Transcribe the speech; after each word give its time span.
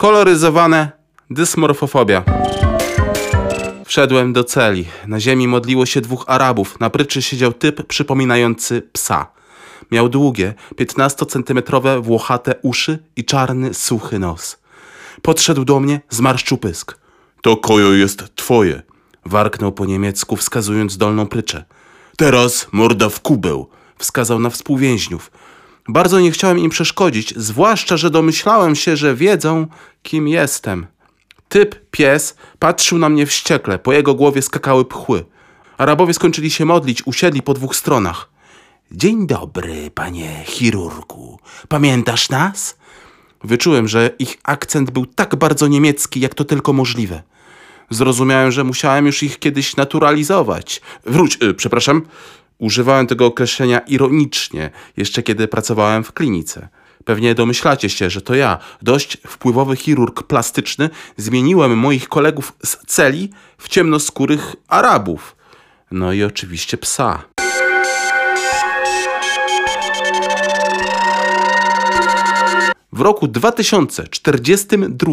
Koloryzowane 0.00 0.92
dysmorfofobia. 1.30 2.24
Wszedłem 3.84 4.32
do 4.32 4.44
celi. 4.44 4.84
Na 5.06 5.20
ziemi 5.20 5.48
modliło 5.48 5.86
się 5.86 6.00
dwóch 6.00 6.24
Arabów. 6.26 6.80
Na 6.80 6.90
pryczy 6.90 7.22
siedział 7.22 7.52
typ 7.52 7.86
przypominający 7.86 8.82
psa. 8.92 9.26
Miał 9.90 10.08
długie, 10.08 10.54
15-centymetrowe 10.74 12.02
włochate 12.02 12.54
uszy 12.62 12.98
i 13.16 13.24
czarny, 13.24 13.74
suchy 13.74 14.18
nos. 14.18 14.58
Podszedł 15.22 15.64
do 15.64 15.80
mnie, 15.80 16.00
zmarszczył 16.10 16.58
pysk. 16.58 16.98
To 17.42 17.56
kojo 17.56 17.92
jest 17.92 18.24
twoje. 18.34 18.82
Warknął 19.24 19.72
po 19.72 19.86
niemiecku, 19.86 20.36
wskazując 20.36 20.96
dolną 20.96 21.26
pryczę. 21.26 21.64
Teraz 22.16 22.66
morda 22.72 23.08
w 23.08 23.20
kubeł, 23.20 23.68
wskazał 23.98 24.38
na 24.38 24.50
współwięźniów. 24.50 25.30
Bardzo 25.88 26.20
nie 26.20 26.30
chciałem 26.30 26.58
im 26.58 26.70
przeszkodzić, 26.70 27.34
zwłaszcza, 27.36 27.96
że 27.96 28.10
domyślałem 28.10 28.76
się, 28.76 28.96
że 28.96 29.14
wiedzą, 29.14 29.66
kim 30.02 30.28
jestem. 30.28 30.86
Typ, 31.48 31.90
pies, 31.90 32.36
patrzył 32.58 32.98
na 32.98 33.08
mnie 33.08 33.26
wściekle, 33.26 33.78
po 33.78 33.92
jego 33.92 34.14
głowie 34.14 34.42
skakały 34.42 34.84
pchły. 34.84 35.24
Arabowie 35.78 36.14
skończyli 36.14 36.50
się 36.50 36.64
modlić, 36.64 37.06
usiedli 37.06 37.42
po 37.42 37.54
dwóch 37.54 37.76
stronach. 37.76 38.30
Dzień 38.92 39.26
dobry, 39.26 39.90
panie 39.94 40.44
chirurgu. 40.46 41.38
Pamiętasz 41.68 42.28
nas? 42.28 42.76
Wyczułem, 43.44 43.88
że 43.88 44.10
ich 44.18 44.38
akcent 44.42 44.90
był 44.90 45.06
tak 45.06 45.36
bardzo 45.36 45.66
niemiecki, 45.68 46.20
jak 46.20 46.34
to 46.34 46.44
tylko 46.44 46.72
możliwe. 46.72 47.22
Zrozumiałem, 47.90 48.52
że 48.52 48.64
musiałem 48.64 49.06
już 49.06 49.22
ich 49.22 49.38
kiedyś 49.38 49.76
naturalizować. 49.76 50.80
Wróć, 51.06 51.38
y, 51.42 51.54
przepraszam. 51.54 52.02
Używałem 52.58 53.06
tego 53.06 53.26
określenia 53.26 53.78
ironicznie, 53.78 54.70
jeszcze 54.96 55.22
kiedy 55.22 55.48
pracowałem 55.48 56.04
w 56.04 56.12
klinice. 56.12 56.68
Pewnie 57.04 57.34
domyślacie 57.34 57.88
się, 57.88 58.10
że 58.10 58.20
to 58.20 58.34
ja, 58.34 58.58
dość 58.82 59.18
wpływowy 59.26 59.76
chirurg 59.76 60.22
plastyczny, 60.22 60.90
zmieniłem 61.16 61.78
moich 61.78 62.08
kolegów 62.08 62.52
z 62.64 62.76
celi 62.86 63.30
w 63.58 63.68
ciemnoskórych 63.68 64.56
Arabów. 64.68 65.36
No 65.90 66.12
i 66.12 66.22
oczywiście 66.22 66.78
psa. 66.78 67.24
W 72.92 73.00
roku 73.00 73.28
2042 73.28 75.12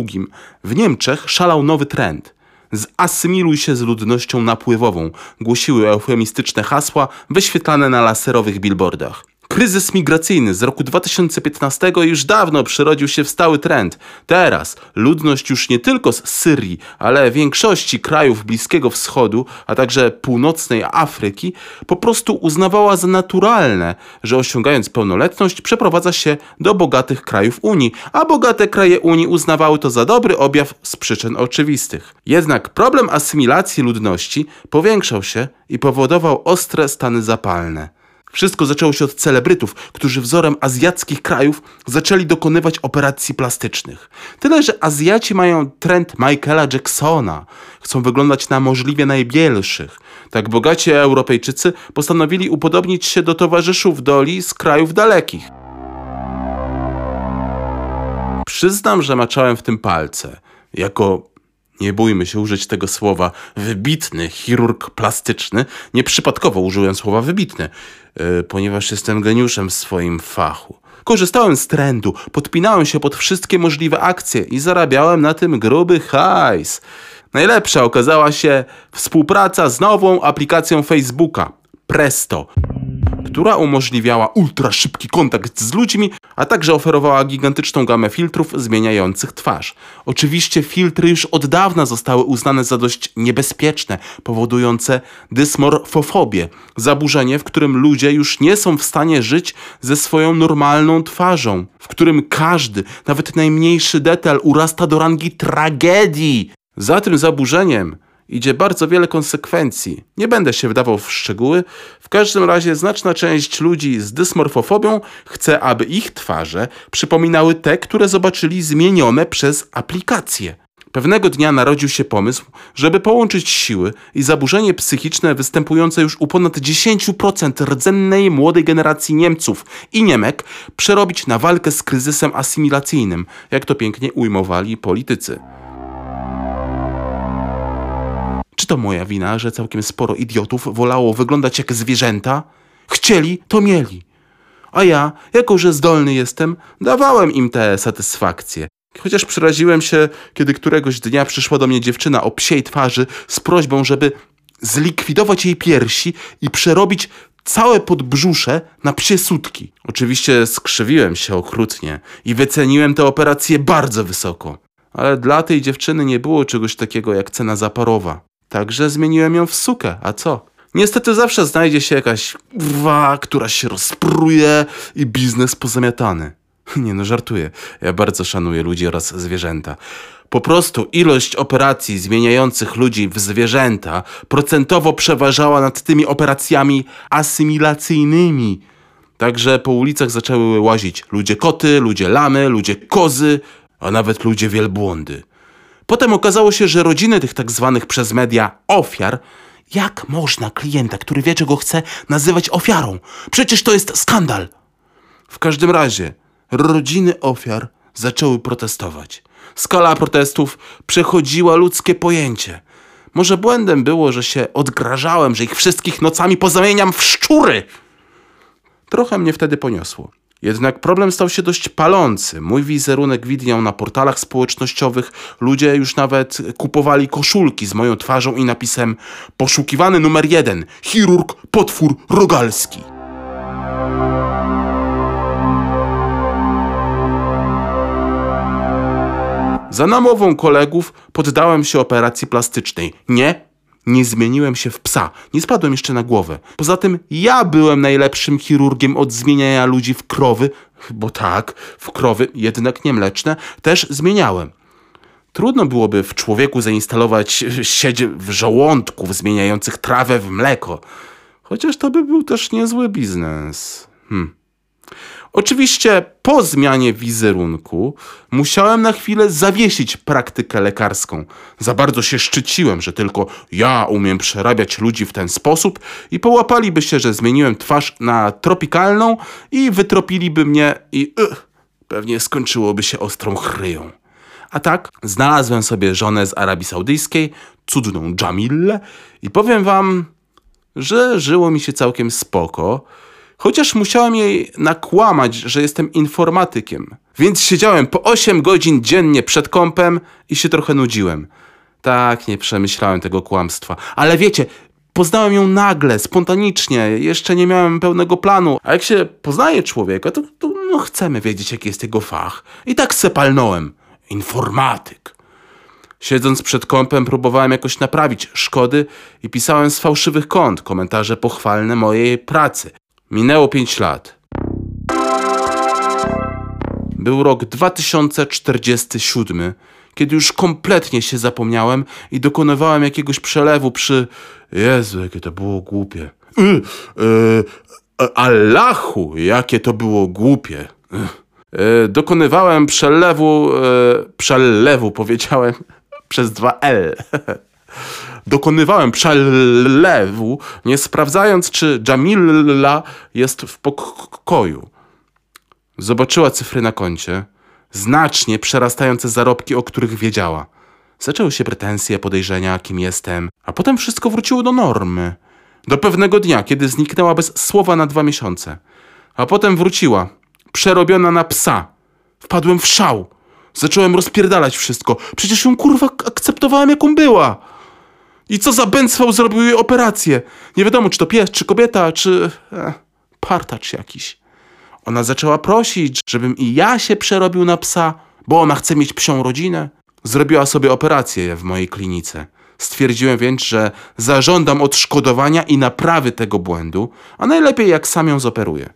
w 0.64 0.76
Niemczech 0.76 1.30
szalał 1.30 1.64
nowy 1.64 1.86
trend. 1.86 2.35
Zasymiluj 2.76 3.58
się 3.58 3.76
z 3.76 3.82
ludnością 3.82 4.42
napływową, 4.42 5.12
głosiły 5.42 5.90
eufemistyczne 5.90 6.64
hasła 6.64 7.08
wyświetlane 7.30 7.90
na 7.90 8.02
laserowych 8.02 8.60
billboardach. 8.60 9.35
Kryzys 9.56 9.94
migracyjny 9.94 10.54
z 10.54 10.64
roku 10.64 10.84
2015 10.84 11.92
już 11.96 12.26
dawno 12.26 12.64
przyrodził 12.64 13.08
się 13.08 13.24
w 13.24 13.30
stały 13.30 13.60
trend. 13.60 14.00
Teraz 14.26 14.76
ludność 14.96 15.50
już 15.50 15.70
nie 15.70 15.80
tylko 15.80 16.12
z 16.12 16.28
Syrii, 16.28 16.80
ale 17.00 17.32
większości 17.32 18.00
krajów 18.00 18.46
Bliskiego 18.46 18.90
Wschodu, 18.90 19.46
a 19.68 19.76
także 19.76 20.12
północnej 20.12 20.84
Afryki, 20.84 21.54
po 21.88 21.96
prostu 21.96 22.36
uznawała 22.36 22.98
za 22.98 23.08
naturalne, 23.08 23.96
że 24.24 24.38
osiągając 24.38 24.90
pełnoletność 24.90 25.62
przeprowadza 25.62 26.12
się 26.12 26.38
do 26.60 26.74
bogatych 26.74 27.22
krajów 27.22 27.60
Unii, 27.62 27.92
a 28.14 28.26
bogate 28.26 28.68
kraje 28.68 29.00
Unii 29.00 29.28
uznawały 29.28 29.80
to 29.80 29.90
za 29.90 30.06
dobry 30.06 30.38
objaw 30.38 30.74
z 30.84 30.96
przyczyn 30.96 31.38
oczywistych. 31.38 32.16
Jednak 32.26 32.70
problem 32.70 33.10
asymilacji 33.10 33.84
ludności 33.84 34.46
powiększał 34.70 35.24
się 35.24 35.48
i 35.70 35.80
powodował 35.80 36.42
ostre 36.46 36.88
stany 36.88 37.22
zapalne. 37.22 38.05
Wszystko 38.36 38.66
zaczęło 38.66 38.94
się 38.94 39.06
od 39.06 39.14
celebrytów, 39.14 39.74
którzy 39.74 40.22
wzorem 40.22 40.56
azjackich 40.62 41.22
krajów 41.22 41.62
zaczęli 41.86 42.26
dokonywać 42.26 42.80
operacji 42.80 43.36
plastycznych. 43.36 44.10
Tyle, 44.40 44.64
że 44.64 44.84
Azjaci 44.84 45.36
mają 45.36 45.72
trend 45.72 46.14
Michaela 46.20 46.68
Jacksona. 46.74 47.46
Chcą 47.82 48.02
wyglądać 48.02 48.50
na 48.50 48.60
możliwie 48.60 49.06
najbielszych. 49.06 50.00
Tak 50.30 50.50
bogaci 50.50 50.92
Europejczycy 50.92 51.74
postanowili 51.94 52.50
upodobnić 52.50 53.06
się 53.06 53.24
do 53.24 53.36
towarzyszów 53.36 54.04
Doli 54.04 54.42
z 54.42 54.54
krajów 54.54 54.94
dalekich. 54.94 55.44
Przyznam, 58.46 59.02
że 59.02 59.16
maczałem 59.16 59.58
w 59.58 59.64
tym 59.64 59.78
palce. 59.78 60.40
Jako 60.74 61.35
nie 61.80 61.94
bójmy 61.94 62.26
się 62.26 62.40
użyć 62.40 62.68
tego 62.68 62.88
słowa, 62.88 63.32
wybitny 63.56 64.30
chirurg 64.30 64.90
plastyczny. 64.90 65.66
Nieprzypadkowo 65.94 66.60
użyłem 66.62 66.96
słowa 66.96 67.22
wybitny, 67.22 67.70
yy, 68.20 68.44
ponieważ 68.44 68.92
jestem 68.92 69.22
geniuszem 69.22 69.70
w 69.70 69.74
swoim 69.74 70.20
fachu. 70.20 70.80
Korzystałem 71.04 71.58
z 71.58 71.68
trendu, 71.68 72.14
podpinałem 72.32 72.86
się 72.86 73.00
pod 73.00 73.16
wszystkie 73.16 73.60
możliwe 73.60 74.00
akcje 74.00 74.42
i 74.42 74.60
zarabiałem 74.60 75.22
na 75.22 75.34
tym 75.34 75.60
gruby 75.60 76.00
hajs. 76.00 76.82
Najlepsza 77.34 77.84
okazała 77.84 78.32
się 78.32 78.66
współpraca 78.92 79.70
z 79.70 79.80
nową 79.80 80.22
aplikacją 80.22 80.84
Facebooka 80.84 81.52
Presto 81.88 82.48
która 83.36 83.56
umożliwiała 83.56 84.28
ultra 84.28 84.72
szybki 84.72 85.08
kontakt 85.08 85.62
z 85.62 85.74
ludźmi, 85.74 86.12
a 86.36 86.46
także 86.46 86.74
oferowała 86.74 87.26
gigantyczną 87.26 87.86
gamę 87.86 88.10
filtrów 88.10 88.54
zmieniających 88.56 89.34
twarz. 89.34 89.76
Oczywiście 90.06 90.64
filtry 90.64 91.10
już 91.10 91.26
od 91.26 91.46
dawna 91.46 91.86
zostały 91.86 92.24
uznane 92.24 92.64
za 92.64 92.78
dość 92.78 93.14
niebezpieczne, 93.16 93.98
powodujące 94.24 95.02
dysmorfofobię, 95.32 96.50
zaburzenie, 96.78 97.40
w 97.40 97.44
którym 97.44 97.78
ludzie 97.78 98.12
już 98.12 98.40
nie 98.40 98.58
są 98.58 98.78
w 98.78 98.84
stanie 98.84 99.24
żyć 99.24 99.54
ze 99.82 99.96
swoją 99.96 100.36
normalną 100.36 101.04
twarzą, 101.04 101.66
w 101.80 101.88
którym 101.88 102.24
każdy, 102.30 102.84
nawet 103.08 103.36
najmniejszy 103.36 104.00
detal 104.00 104.40
urasta 104.44 104.88
do 104.88 105.00
rangi 105.00 105.32
tragedii. 105.32 106.52
Za 106.78 107.02
tym 107.02 107.18
zaburzeniem 107.18 107.96
idzie 108.30 108.54
bardzo 108.54 108.88
wiele 108.88 109.08
konsekwencji. 109.08 110.04
Nie 110.18 110.28
będę 110.28 110.54
się 110.54 110.70
wdawał 110.70 110.98
w 110.98 111.12
szczegóły. 111.12 111.64
W 112.00 112.10
każdym 112.10 112.44
razie 112.44 112.76
znaczna 112.76 113.14
część 113.14 113.62
ludzi 113.62 114.00
z 114.00 114.14
dysmorfofobią 114.14 115.02
chce, 115.26 115.60
aby 115.60 115.86
ich 115.86 116.12
twarze 116.12 116.68
przypominały 116.92 117.56
te, 117.56 117.78
które 117.78 118.08
zobaczyli 118.08 118.62
zmienione 118.62 119.26
przez 119.26 119.68
aplikację. 119.72 120.56
Pewnego 120.96 121.30
dnia 121.30 121.52
narodził 121.52 121.90
się 121.90 122.06
pomysł, 122.06 122.46
żeby 122.76 123.00
połączyć 123.00 123.50
siły 123.50 123.94
i 124.16 124.24
zaburzenie 124.24 124.74
psychiczne 124.74 125.36
występujące 125.36 126.02
już 126.02 126.18
u 126.20 126.28
ponad 126.28 126.58
10% 126.58 127.66
rdzennej 127.66 128.32
młodej 128.32 128.64
generacji 128.64 129.16
Niemców 129.16 129.66
i 129.94 130.04
Niemek 130.04 130.44
przerobić 130.76 131.28
na 131.28 131.40
walkę 131.40 131.72
z 131.72 131.84
kryzysem 131.84 132.32
asymilacyjnym, 132.34 133.26
jak 133.52 133.66
to 133.66 133.76
pięknie 133.76 134.14
ujmowali 134.14 134.78
politycy. 134.78 135.40
Czy 138.56 138.68
to 138.68 138.78
moja 138.78 139.06
wina, 139.06 139.40
że 139.40 139.52
całkiem 139.52 139.84
sporo 139.84 140.16
idiotów 140.16 140.76
wolało 140.76 141.14
wyglądać 141.14 141.60
jak 141.60 141.74
zwierzęta? 141.74 142.44
Chcieli, 142.92 143.40
to 143.48 143.62
mieli. 143.62 144.02
A 144.72 144.84
ja, 144.84 145.12
jako 145.34 145.58
że 145.58 145.74
zdolny 145.74 146.14
jestem, 146.14 146.56
dawałem 146.82 147.32
im 147.34 147.50
te 147.50 147.78
satysfakcje. 147.78 148.68
Chociaż 149.00 149.26
przeraziłem 149.26 149.82
się, 149.82 150.10
kiedy 150.34 150.54
któregoś 150.54 151.00
dnia 151.00 151.26
przyszła 151.26 151.58
do 151.58 151.68
mnie 151.68 151.82
dziewczyna 151.82 152.24
o 152.24 152.32
psiej 152.32 152.64
twarzy 152.64 153.08
z 153.28 153.40
prośbą, 153.40 153.84
żeby 153.84 154.12
zlikwidować 154.62 155.46
jej 155.46 155.56
piersi 155.56 156.14
i 156.42 156.50
przerobić 156.50 157.10
całe 157.44 157.80
podbrzusze 157.80 158.62
na 158.84 158.94
psie 158.94 159.18
sutki. 159.18 159.72
Oczywiście 159.88 160.48
skrzywiłem 160.48 161.16
się 161.16 161.36
okrutnie 161.36 162.00
i 162.26 162.36
wyceniłem 162.36 162.94
tę 162.94 163.06
operację 163.06 163.60
bardzo 163.60 164.04
wysoko. 164.04 164.58
Ale 164.94 165.18
dla 165.18 165.44
tej 165.44 165.62
dziewczyny 165.62 166.06
nie 166.06 166.20
było 166.20 166.46
czegoś 166.46 166.76
takiego 166.76 167.14
jak 167.14 167.32
cena 167.32 167.56
zaparowa. 167.56 168.22
Także 168.56 168.90
zmieniłem 168.90 169.36
ją 169.36 169.46
w 169.46 169.56
sukę, 169.56 169.96
a 170.02 170.14
co? 170.14 170.46
Niestety 170.74 171.16
zawsze 171.16 171.46
znajdzie 171.46 171.82
się 171.82 171.96
jakaś 171.96 172.38
wa, 172.54 173.18
która 173.22 173.50
się 173.50 173.70
rozpruje 173.70 174.66
i 174.96 175.06
biznes 175.06 175.56
pozamiatany. 175.56 176.32
Nie 176.76 176.94
no, 176.94 177.06
żartuję. 177.06 177.52
Ja 177.82 177.94
bardzo 177.94 178.24
szanuję 178.24 178.64
ludzi 178.64 178.88
oraz 178.88 179.16
zwierzęta. 179.16 179.76
Po 180.30 180.42
prostu 180.42 180.88
ilość 180.92 181.36
operacji 181.36 182.00
zmieniających 182.00 182.76
ludzi 182.76 183.10
w 183.10 183.20
zwierzęta 183.20 184.04
procentowo 184.28 184.94
przeważała 184.94 185.62
nad 185.62 185.82
tymi 185.82 186.06
operacjami 186.06 186.86
asymilacyjnymi. 187.10 188.62
Także 189.18 189.60
po 189.60 189.72
ulicach 189.72 190.12
zaczęły 190.12 190.60
łazić 190.60 191.04
ludzie 191.12 191.36
koty, 191.36 191.80
ludzie 191.80 192.10
lamy, 192.10 192.50
ludzie 192.50 192.76
kozy, 192.76 193.40
a 193.80 193.92
nawet 193.92 194.24
ludzie 194.24 194.50
wielbłądy. 194.50 195.24
Potem 195.86 196.14
okazało 196.14 196.52
się, 196.52 196.68
że 196.68 196.84
rodziny 196.84 197.20
tych 197.20 197.34
tak 197.34 197.52
zwanych 197.52 197.86
przez 197.86 198.14
media 198.14 198.58
ofiar 198.68 199.20
jak 199.74 200.10
można 200.10 200.52
klienta, 200.52 200.98
który 200.98 201.22
wie 201.22 201.36
czego 201.36 201.56
chce, 201.56 201.82
nazywać 202.10 202.50
ofiarą? 202.50 203.00
Przecież 203.32 203.64
to 203.64 203.74
jest 203.74 203.98
skandal. 203.98 204.48
W 205.28 205.40
każdym 205.40 205.72
razie 205.72 206.14
rodziny 206.52 207.20
ofiar 207.20 207.68
zaczęły 207.94 208.40
protestować. 208.40 209.24
Skala 209.56 209.96
protestów 209.96 210.58
przechodziła 210.86 211.56
ludzkie 211.56 211.96
pojęcie. 211.96 212.62
Może 213.14 213.38
błędem 213.38 213.84
było, 213.84 214.12
że 214.12 214.24
się 214.24 214.48
odgrażałem, 214.54 215.36
że 215.36 215.44
ich 215.44 215.56
wszystkich 215.56 216.02
nocami 216.02 216.38
pozamieniam 216.38 216.94
w 216.94 217.04
szczury. 217.04 217.64
Trochę 218.90 219.18
mnie 219.18 219.34
wtedy 219.34 219.58
poniosło. 219.58 220.12
Jednak 220.46 220.80
problem 220.80 221.12
stał 221.12 221.30
się 221.30 221.42
dość 221.42 221.70
palący. 221.70 222.42
Mój 222.42 222.64
wizerunek 222.64 223.28
widniał 223.28 223.62
na 223.62 223.72
portalach 223.72 224.20
społecznościowych. 224.20 225.12
Ludzie 225.42 225.76
już 225.76 225.96
nawet 225.96 226.38
kupowali 226.58 227.08
koszulki 227.08 227.66
z 227.66 227.74
moją 227.74 227.96
twarzą 227.96 228.36
i 228.36 228.46
napisem 228.46 228.96
Poszukiwany 229.38 230.00
numer 230.00 230.32
jeden. 230.32 230.66
Chirurg, 230.82 231.34
potwór, 231.52 231.96
rogalski. 232.10 232.80
Za 239.70 239.88
namową 239.88 240.36
kolegów 240.36 240.94
poddałem 241.14 241.64
się 241.64 241.80
operacji 241.80 242.28
plastycznej. 242.28 242.94
Nie, 243.10 243.45
nie 243.86 244.06
zmieniłem 244.06 244.56
się 244.56 244.70
w 244.70 244.80
psa, 244.80 245.12
nie 245.34 245.42
spadłem 245.42 245.74
jeszcze 245.74 245.94
na 245.94 246.04
głowę. 246.04 246.40
Poza 246.58 246.78
tym 246.78 247.00
ja 247.12 247.46
byłem 247.46 247.82
najlepszym 247.82 248.40
chirurgiem 248.40 248.98
od 248.98 249.12
zmieniania 249.12 249.66
ludzi 249.66 249.94
w 249.94 250.04
krowy, 250.04 250.50
bo 250.92 251.10
tak, 251.10 251.54
w 251.80 251.92
krowy, 251.92 252.28
jednak 252.36 252.86
nie 252.86 252.94
mleczne, 252.94 253.36
też 253.62 253.88
zmieniałem. 253.90 254.52
Trudno 255.34 255.66
byłoby 255.66 256.04
w 256.04 256.14
człowieku 256.14 256.62
zainstalować 256.62 257.46
sieć 257.62 258.06
w 258.06 258.30
żołądków 258.30 259.16
zmieniających 259.16 259.78
trawę 259.78 260.20
w 260.20 260.30
mleko. 260.30 260.82
Chociaż 261.44 261.78
to 261.78 261.90
by 261.90 262.04
był 262.04 262.24
też 262.24 262.52
niezły 262.52 262.90
biznes. 262.90 263.88
Hmm. 264.10 264.34
Oczywiście 265.36 266.06
po 266.22 266.44
zmianie 266.44 266.94
wizerunku 266.94 267.96
musiałem 268.32 268.82
na 268.82 268.92
chwilę 268.92 269.30
zawiesić 269.30 269.98
praktykę 269.98 270.62
lekarską. 270.62 271.26
Za 271.60 271.74
bardzo 271.74 272.02
się 272.02 272.20
szczyciłem, 272.20 272.82
że 272.82 272.94
tylko 272.94 273.26
ja 273.52 273.86
umiem 273.90 274.18
przerabiać 274.18 274.80
ludzi 274.80 275.06
w 275.06 275.14
ten 275.14 275.30
sposób 275.30 275.80
i 276.12 276.20
połapaliby 276.20 276.82
się, 276.82 277.00
że 277.00 277.14
zmieniłem 277.14 277.56
twarz 277.56 277.96
na 278.00 278.32
tropikalną 278.32 279.18
i 279.52 279.72
wytropiliby 279.72 280.46
mnie 280.46 280.76
i 280.92 281.14
uh, 281.20 281.36
pewnie 281.88 282.20
skończyłoby 282.20 282.84
się 282.84 283.00
ostrą 283.00 283.36
chryją. 283.36 283.92
A 284.52 284.60
tak, 284.60 284.92
znalazłem 285.04 285.64
sobie 285.64 285.96
żonę 285.96 286.28
z 286.28 286.38
Arabii 286.38 286.66
Saudyjskiej, 286.66 287.32
cudną 287.66 288.14
Jamilę 288.22 288.80
i 289.22 289.30
powiem 289.30 289.64
wam, 289.64 290.06
że 290.76 291.20
żyło 291.20 291.52
mi 291.52 291.60
się 291.60 291.74
całkiem 291.74 292.12
spoko, 292.12 292.86
chociaż 293.38 293.76
musiałem 293.76 294.16
jej 294.16 294.52
nakłamać, 294.58 295.36
że 295.36 295.62
jestem 295.62 295.94
informatykiem. 295.94 296.96
Więc 297.20 297.42
siedziałem 297.42 297.88
po 297.88 298.04
8 298.04 298.42
godzin 298.42 298.84
dziennie 298.84 299.24
przed 299.24 299.50
kąpem 299.50 300.00
i 300.30 300.36
się 300.36 300.50
trochę 300.50 300.74
nudziłem. 300.74 301.28
Tak, 301.82 302.28
nie 302.28 302.38
przemyślałem 302.38 303.02
tego 303.02 303.22
kłamstwa. 303.22 303.76
Ale 303.96 304.18
wiecie, 304.18 304.46
poznałem 304.94 305.34
ją 305.34 305.48
nagle, 305.48 306.00
spontanicznie, 306.00 306.78
jeszcze 306.78 307.36
nie 307.36 307.48
miałem 307.48 307.80
pełnego 307.80 308.18
planu. 308.18 308.58
A 308.64 308.74
jak 308.74 308.84
się 308.84 309.06
poznaje 309.22 309.64
człowieka, 309.64 310.12
to, 310.12 310.22
to 310.40 310.54
no, 310.72 310.78
chcemy 310.78 311.22
wiedzieć, 311.22 311.52
jaki 311.52 311.68
jest 311.68 311.84
jego 311.84 312.02
fach. 312.02 312.44
I 312.66 312.76
tak 312.76 312.96
se 312.96 313.10
palnąłem. 313.10 313.74
Informatyk. 314.10 315.16
Siedząc 316.00 316.42
przed 316.42 316.66
kąpem, 316.66 317.06
próbowałem 317.06 317.52
jakoś 317.52 317.80
naprawić 317.80 318.30
szkody 318.34 318.86
i 319.24 319.30
pisałem 319.30 319.72
z 319.72 319.80
fałszywych 319.80 320.28
kont 320.28 320.62
komentarze 320.62 321.18
pochwalne 321.18 321.76
mojej 321.76 322.18
pracy. 322.18 322.72
Minęło 323.12 323.48
5 323.48 323.80
lat. 323.80 324.16
Był 326.96 327.24
rok 327.24 327.46
2047, 327.46 329.54
kiedy 329.94 330.16
już 330.16 330.34
kompletnie 330.34 331.02
się 331.02 331.18
zapomniałem 331.18 331.86
i 332.12 332.20
dokonywałem 332.20 332.84
jakiegoś 332.84 333.20
przelewu 333.20 333.72
przy. 333.72 334.08
Jezu, 334.52 335.04
jakie 335.04 335.20
to 335.20 335.32
było 335.32 335.62
głupie. 335.62 336.10
Yy, 336.38 336.62
yy, 336.98 337.44
Allahu, 338.16 339.18
jakie 339.18 339.60
to 339.60 339.74
było 339.74 340.08
głupie. 340.08 340.68
Yy, 340.92 341.00
dokonywałem 341.90 342.66
przelewu. 342.66 343.52
Yy, 343.54 344.06
przelewu, 344.18 344.92
powiedziałem 344.92 345.54
przez 346.10 346.32
dwa 346.32 346.60
L. 346.62 346.96
Dokonywałem 348.28 348.92
przelewu, 348.92 350.40
nie 350.66 350.78
sprawdzając, 350.78 351.52
czy 351.52 351.84
Jamila 351.88 352.84
jest 353.14 353.42
w 353.42 353.60
pokoju. 353.60 354.70
Zobaczyła 355.78 356.32
cyfry 356.32 356.62
na 356.62 356.72
koncie, 356.72 357.26
znacznie 357.72 358.40
przerastające 358.40 359.10
zarobki, 359.10 359.56
o 359.56 359.64
których 359.64 359.94
wiedziała. 359.94 360.46
Zaczęły 361.00 361.32
się 361.32 361.44
pretensje, 361.44 362.00
podejrzenia, 362.00 362.60
kim 362.60 362.80
jestem, 362.80 363.30
a 363.44 363.54
potem 363.54 363.78
wszystko 363.78 364.10
wróciło 364.10 364.44
do 364.44 364.52
normy. 364.52 365.16
Do 365.68 365.78
pewnego 365.78 366.20
dnia, 366.20 366.44
kiedy 366.44 366.70
zniknęła 366.70 367.16
bez 367.16 367.38
słowa 367.38 367.76
na 367.76 367.88
dwa 367.88 368.04
miesiące. 368.04 368.58
A 369.16 369.26
potem 369.26 369.58
wróciła, 369.58 370.10
przerobiona 370.52 371.12
na 371.12 371.24
psa. 371.24 371.68
Wpadłem 372.20 372.60
w 372.60 372.68
szał. 372.68 373.06
Zacząłem 373.54 373.96
rozpierdalać 373.96 374.58
wszystko. 374.58 374.98
Przecież 375.16 375.46
ją 375.46 375.58
kurwa 375.58 375.90
akceptowałem, 376.08 376.70
jaką 376.70 376.96
była. 376.96 377.38
I 378.30 378.40
co 378.40 378.54
za 378.54 378.66
bęcwał 378.66 379.12
zrobił 379.12 379.42
jej 379.42 379.54
operację. 379.54 380.22
Nie 380.58 380.64
wiadomo, 380.64 380.90
czy 380.90 380.98
to 380.98 381.06
pies, 381.06 381.32
czy 381.32 381.46
kobieta, 381.46 381.92
czy 381.92 382.32
e, 382.52 382.74
partacz 383.20 383.74
jakiś. 383.74 384.18
Ona 384.86 385.04
zaczęła 385.04 385.38
prosić, 385.38 386.00
żebym 386.10 386.38
i 386.38 386.54
ja 386.54 386.80
się 386.80 386.96
przerobił 386.96 387.46
na 387.46 387.58
psa, 387.58 387.94
bo 388.28 388.42
ona 388.42 388.56
chce 388.56 388.76
mieć 388.76 388.94
psią 388.94 389.24
rodzinę. 389.24 389.70
Zrobiła 390.04 390.46
sobie 390.46 390.72
operację 390.72 391.36
w 391.36 391.44
mojej 391.44 391.68
klinice. 391.68 392.28
Stwierdziłem 392.58 393.18
więc, 393.18 393.44
że 393.44 393.72
zażądam 393.98 394.62
odszkodowania 394.62 395.44
i 395.44 395.58
naprawy 395.58 396.12
tego 396.12 396.40
błędu, 396.40 396.90
a 397.18 397.28
najlepiej 397.28 397.70
jak 397.70 397.88
sam 397.88 398.08
ją 398.08 398.20
zoperuję. 398.20 398.70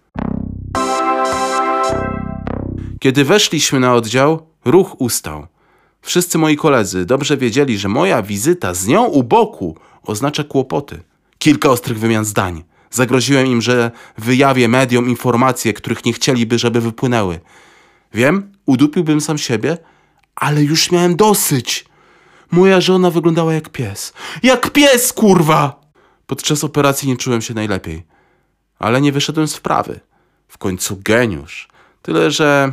Kiedy 2.99 3.25
weszliśmy 3.25 3.79
na 3.79 3.93
oddział, 3.93 4.47
ruch 4.65 5.01
ustał. 5.01 5.47
Wszyscy 6.01 6.37
moi 6.37 6.57
koledzy 6.57 7.05
dobrze 7.05 7.37
wiedzieli, 7.37 7.77
że 7.77 7.89
moja 7.89 8.21
wizyta 8.21 8.73
z 8.73 8.87
nią 8.87 9.05
u 9.05 9.23
boku 9.23 9.77
oznacza 10.03 10.43
kłopoty. 10.43 11.01
Kilka 11.39 11.69
ostrych 11.69 11.99
wymian 11.99 12.25
zdań. 12.25 12.63
Zagroziłem 12.91 13.47
im, 13.47 13.61
że 13.61 13.91
wyjawię 14.17 14.67
mediom 14.67 15.09
informacje, 15.09 15.73
których 15.73 16.05
nie 16.05 16.13
chcieliby, 16.13 16.59
żeby 16.59 16.81
wypłynęły. 16.81 17.39
Wiem, 18.13 18.51
udupiłbym 18.65 19.21
sam 19.21 19.37
siebie, 19.37 19.77
ale 20.35 20.63
już 20.63 20.91
miałem 20.91 21.15
dosyć. 21.15 21.85
Moja 22.51 22.81
żona 22.81 23.11
wyglądała 23.11 23.53
jak 23.53 23.69
pies. 23.69 24.13
Jak 24.43 24.69
pies, 24.69 25.13
kurwa! 25.13 25.81
Podczas 26.27 26.63
operacji 26.63 27.07
nie 27.07 27.17
czułem 27.17 27.41
się 27.41 27.53
najlepiej. 27.53 28.03
Ale 28.79 29.01
nie 29.01 29.11
wyszedłem 29.11 29.47
z 29.47 29.55
wprawy. 29.55 29.99
W 30.47 30.57
końcu 30.57 30.99
geniusz. 31.03 31.67
Tyle, 32.01 32.31
że 32.31 32.71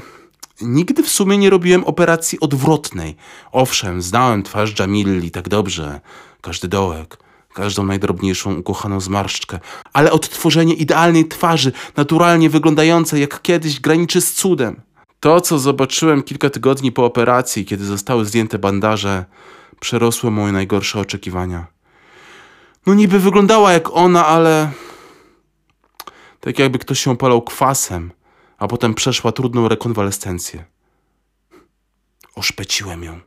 Nigdy 0.60 1.02
w 1.02 1.08
sumie 1.08 1.38
nie 1.38 1.50
robiłem 1.50 1.84
operacji 1.84 2.40
odwrotnej. 2.40 3.16
Owszem, 3.52 4.02
znałem 4.02 4.42
twarz 4.42 4.78
Jamilli 4.78 5.30
tak 5.30 5.48
dobrze, 5.48 6.00
każdy 6.40 6.68
dołek, 6.68 7.18
każdą 7.54 7.84
najdrobniejszą 7.84 8.54
ukochaną 8.54 9.00
zmarszczkę, 9.00 9.58
ale 9.92 10.12
odtworzenie 10.12 10.74
idealnej 10.74 11.28
twarzy, 11.28 11.72
naturalnie 11.96 12.50
wyglądającej 12.50 13.20
jak 13.20 13.42
kiedyś, 13.42 13.80
graniczy 13.80 14.20
z 14.20 14.34
cudem. 14.34 14.80
To, 15.20 15.40
co 15.40 15.58
zobaczyłem 15.58 16.22
kilka 16.22 16.50
tygodni 16.50 16.92
po 16.92 17.04
operacji, 17.04 17.64
kiedy 17.64 17.84
zostały 17.84 18.24
zdjęte 18.24 18.58
bandaże, 18.58 19.24
przerosło 19.80 20.30
moje 20.30 20.52
najgorsze 20.52 21.00
oczekiwania. 21.00 21.66
No 22.86 22.94
niby 22.94 23.18
wyglądała 23.18 23.72
jak 23.72 23.90
ona, 23.92 24.26
ale 24.26 24.70
tak 26.40 26.58
jakby 26.58 26.78
ktoś 26.78 27.00
się 27.00 27.10
opalał 27.10 27.42
kwasem 27.42 28.12
a 28.58 28.68
potem 28.68 28.94
przeszła 28.94 29.32
trudną 29.32 29.68
rekonwalescencję. 29.68 30.64
Oszpeciłem 32.34 33.04
ją. 33.04 33.20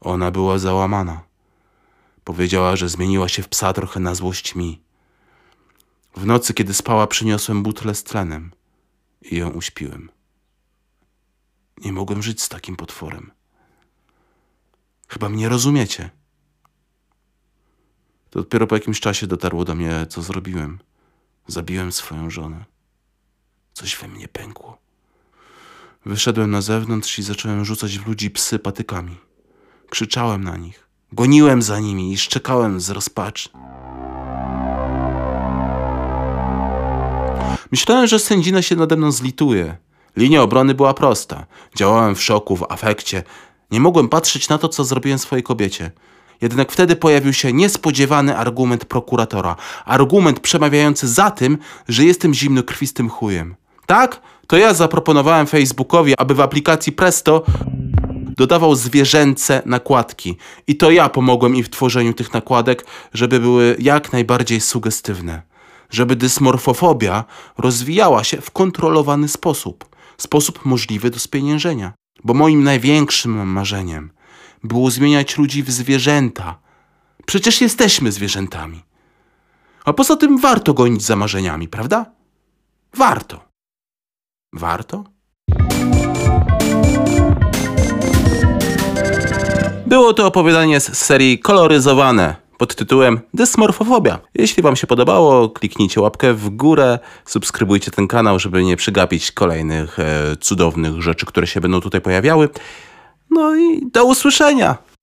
Ona 0.00 0.30
była 0.30 0.58
załamana. 0.58 1.22
Powiedziała, 2.24 2.76
że 2.76 2.88
zmieniła 2.88 3.28
się 3.28 3.42
w 3.42 3.48
psa 3.48 3.72
trochę 3.72 4.00
na 4.00 4.14
złość 4.14 4.54
mi. 4.54 4.82
W 6.16 6.26
nocy, 6.26 6.54
kiedy 6.54 6.74
spała, 6.74 7.06
przyniosłem 7.06 7.62
butlę 7.62 7.94
z 7.94 8.04
tlenem 8.04 8.50
i 9.22 9.36
ją 9.36 9.50
uśpiłem. 9.50 10.10
Nie 11.84 11.92
mogłem 11.92 12.22
żyć 12.22 12.42
z 12.42 12.48
takim 12.48 12.76
potworem. 12.76 13.30
Chyba 15.08 15.28
mnie 15.28 15.48
rozumiecie. 15.48 16.10
To 18.30 18.38
dopiero 18.38 18.66
po 18.66 18.74
jakimś 18.74 19.00
czasie 19.00 19.26
dotarło 19.26 19.64
do 19.64 19.74
mnie, 19.74 20.06
co 20.08 20.22
zrobiłem. 20.22 20.78
Zabiłem 21.46 21.92
swoją 21.92 22.30
żonę. 22.30 22.73
Coś 23.74 23.96
we 23.96 24.08
mnie 24.08 24.28
pękło. 24.28 24.78
Wyszedłem 26.06 26.50
na 26.50 26.60
zewnątrz 26.60 27.18
i 27.18 27.22
zacząłem 27.22 27.64
rzucać 27.64 27.98
w 27.98 28.06
ludzi 28.06 28.30
psy 28.30 28.58
patykami. 28.58 29.16
Krzyczałem 29.90 30.44
na 30.44 30.56
nich, 30.56 30.88
goniłem 31.12 31.62
za 31.62 31.80
nimi 31.80 32.12
i 32.12 32.18
szczekałem 32.18 32.80
z 32.80 32.90
rozpaczy. 32.90 33.48
Myślałem, 37.72 38.06
że 38.06 38.18
sędzina 38.18 38.62
się 38.62 38.76
nade 38.76 38.96
mną 38.96 39.12
zlituje. 39.12 39.76
Linia 40.16 40.42
obrony 40.42 40.74
była 40.74 40.94
prosta. 40.94 41.46
Działałem 41.76 42.14
w 42.14 42.22
szoku, 42.22 42.56
w 42.56 42.72
afekcie. 42.72 43.22
Nie 43.70 43.80
mogłem 43.80 44.08
patrzeć 44.08 44.48
na 44.48 44.58
to, 44.58 44.68
co 44.68 44.84
zrobiłem 44.84 45.18
swojej 45.18 45.42
kobiecie. 45.42 45.90
Jednak 46.42 46.72
wtedy 46.72 46.96
pojawił 46.96 47.32
się 47.32 47.52
niespodziewany 47.52 48.36
argument 48.36 48.84
prokuratora. 48.84 49.56
Argument 49.84 50.40
przemawiający 50.40 51.08
za 51.08 51.30
tym, 51.30 51.58
że 51.88 52.04
jestem 52.04 52.34
zimnokrwistym 52.34 53.10
chujem. 53.10 53.56
Tak? 53.86 54.20
To 54.46 54.56
ja 54.56 54.74
zaproponowałem 54.74 55.46
Facebookowi, 55.46 56.14
aby 56.18 56.34
w 56.34 56.40
aplikacji 56.40 56.92
Presto 56.92 57.44
dodawał 58.36 58.74
zwierzęce 58.74 59.62
nakładki. 59.66 60.36
I 60.66 60.76
to 60.76 60.90
ja 60.90 61.08
pomogłem 61.08 61.56
im 61.56 61.64
w 61.64 61.70
tworzeniu 61.70 62.12
tych 62.14 62.32
nakładek, 62.32 62.86
żeby 63.12 63.40
były 63.40 63.76
jak 63.78 64.12
najbardziej 64.12 64.60
sugestywne. 64.60 65.42
Żeby 65.90 66.16
dysmorfofobia 66.16 67.24
rozwijała 67.58 68.24
się 68.24 68.40
w 68.40 68.50
kontrolowany 68.50 69.28
sposób. 69.28 69.96
Sposób 70.18 70.64
możliwy 70.64 71.10
do 71.10 71.18
spieniężenia. 71.18 71.92
Bo 72.24 72.34
moim 72.34 72.64
największym 72.64 73.46
marzeniem 73.48 74.10
było 74.64 74.90
zmieniać 74.90 75.38
ludzi 75.38 75.62
w 75.62 75.70
zwierzęta. 75.70 76.58
Przecież 77.26 77.60
jesteśmy 77.60 78.12
zwierzętami. 78.12 78.82
A 79.84 79.92
poza 79.92 80.16
tym 80.16 80.38
warto 80.38 80.74
gonić 80.74 81.02
za 81.02 81.16
marzeniami, 81.16 81.68
prawda? 81.68 82.06
Warto. 82.94 83.53
Warto? 84.54 85.04
Było 89.86 90.14
to 90.14 90.26
opowiadanie 90.26 90.80
z 90.80 90.98
serii 90.98 91.38
Koloryzowane 91.38 92.36
pod 92.58 92.74
tytułem 92.74 93.20
Dysmorfofobia. 93.34 94.18
Jeśli 94.34 94.62
Wam 94.62 94.76
się 94.76 94.86
podobało, 94.86 95.48
kliknijcie 95.48 96.00
łapkę 96.00 96.34
w 96.34 96.50
górę, 96.50 96.98
subskrybujcie 97.24 97.90
ten 97.90 98.08
kanał, 98.08 98.38
żeby 98.38 98.64
nie 98.64 98.76
przegapić 98.76 99.32
kolejnych 99.32 99.98
e, 99.98 100.36
cudownych 100.40 101.02
rzeczy, 101.02 101.26
które 101.26 101.46
się 101.46 101.60
będą 101.60 101.80
tutaj 101.80 102.00
pojawiały. 102.00 102.48
No 103.30 103.56
i 103.56 103.86
do 103.92 104.04
usłyszenia! 104.04 104.93